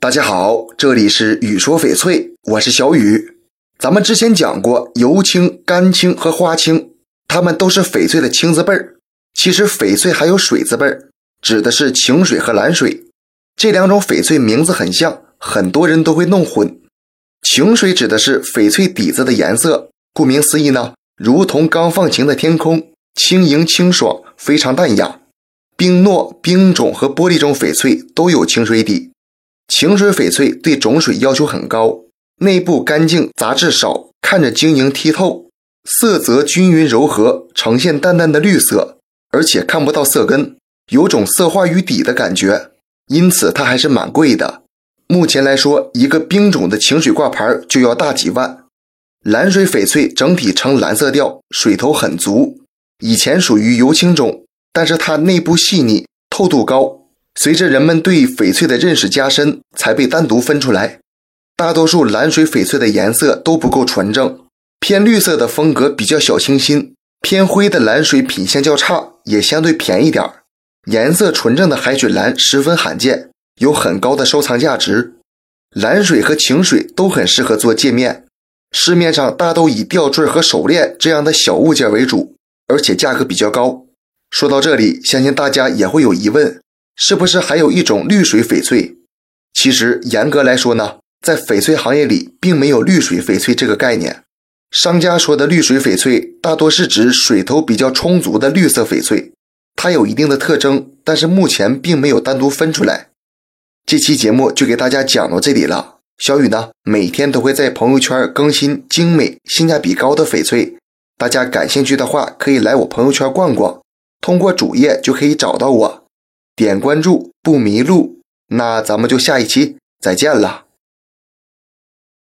[0.00, 3.36] 大家好，这里是雨说翡翠，我是小雨。
[3.80, 6.90] 咱们之前讲过油青、干青和花青，
[7.26, 8.94] 它们都是翡翠的青字辈儿。
[9.34, 11.08] 其实翡翠还有水字辈儿，
[11.42, 13.06] 指的是晴水和蓝水。
[13.56, 16.78] 这两种翡翠名字很像，很多人都会弄混。
[17.42, 25.22] 晴水指的是翡翠底子的颜色，顾名思义呢，如同刚放晴的天空，轻盈清爽，非常淡雅。
[25.76, 29.07] 冰糯、冰种和玻璃种翡翠都有清水底。
[29.68, 32.00] 晴水翡翠对种水要求很高，
[32.40, 35.50] 内部干净，杂质少，看着晶莹剔透，
[35.84, 38.98] 色泽均匀柔和，呈现淡淡的绿色，
[39.30, 40.56] 而且看不到色根，
[40.90, 42.70] 有种色化于底的感觉，
[43.08, 44.62] 因此它还是蛮贵的。
[45.06, 48.64] 目前来说，一个冰种的晴水挂牌就要大几万。
[49.24, 52.60] 蓝水翡翠整体呈蓝色调，水头很足，
[53.00, 54.44] 以前属于油青种。
[54.72, 56.97] 但是它内部细腻，透度高。
[57.40, 60.98] 随着人们对翡翠的认识加深，才被单独分出来。
[61.56, 64.40] 大多数蓝水翡翠的颜色都不够纯正，
[64.80, 70.42] 偏绿色的风格比较小清新，偏灰的蓝水品相较差，也相对便宜点儿。
[70.90, 73.30] 颜色纯正的海水蓝十分罕见，
[73.60, 75.14] 有很高的收藏价值。
[75.70, 78.24] 蓝水和晴水都很适合做戒面，
[78.72, 82.34] 市面上大都以吊坠和手链这样的小物件为主，
[82.66, 83.84] 而且价格比较高。
[84.28, 86.60] 说到这里，相信大家也会有疑问：
[87.00, 88.96] 是不是还有一种绿水翡翠？
[89.54, 94.24] 其实严格来说呢，在翡翠行业里并没有绿水翡翠这个概念。
[94.72, 99.32] 商家说的绿水翡翠，大多是指水头比较充足的绿色翡翠，
[99.76, 103.10] 它有一定的特征，但是目前并没有单独分出来。
[103.86, 105.98] 这期节目就给大家讲到这里了。
[106.18, 110.76] 小雨呢，每天都会在朋友圈更新精美、性价比高的翡翠，
[111.16, 113.80] 大家感兴趣的话，可以来我朋友圈逛逛。
[114.20, 116.07] 通过主页就可以找到我，
[116.58, 118.18] 点关注不迷路。
[118.48, 120.64] 那咱们就下一期再见了。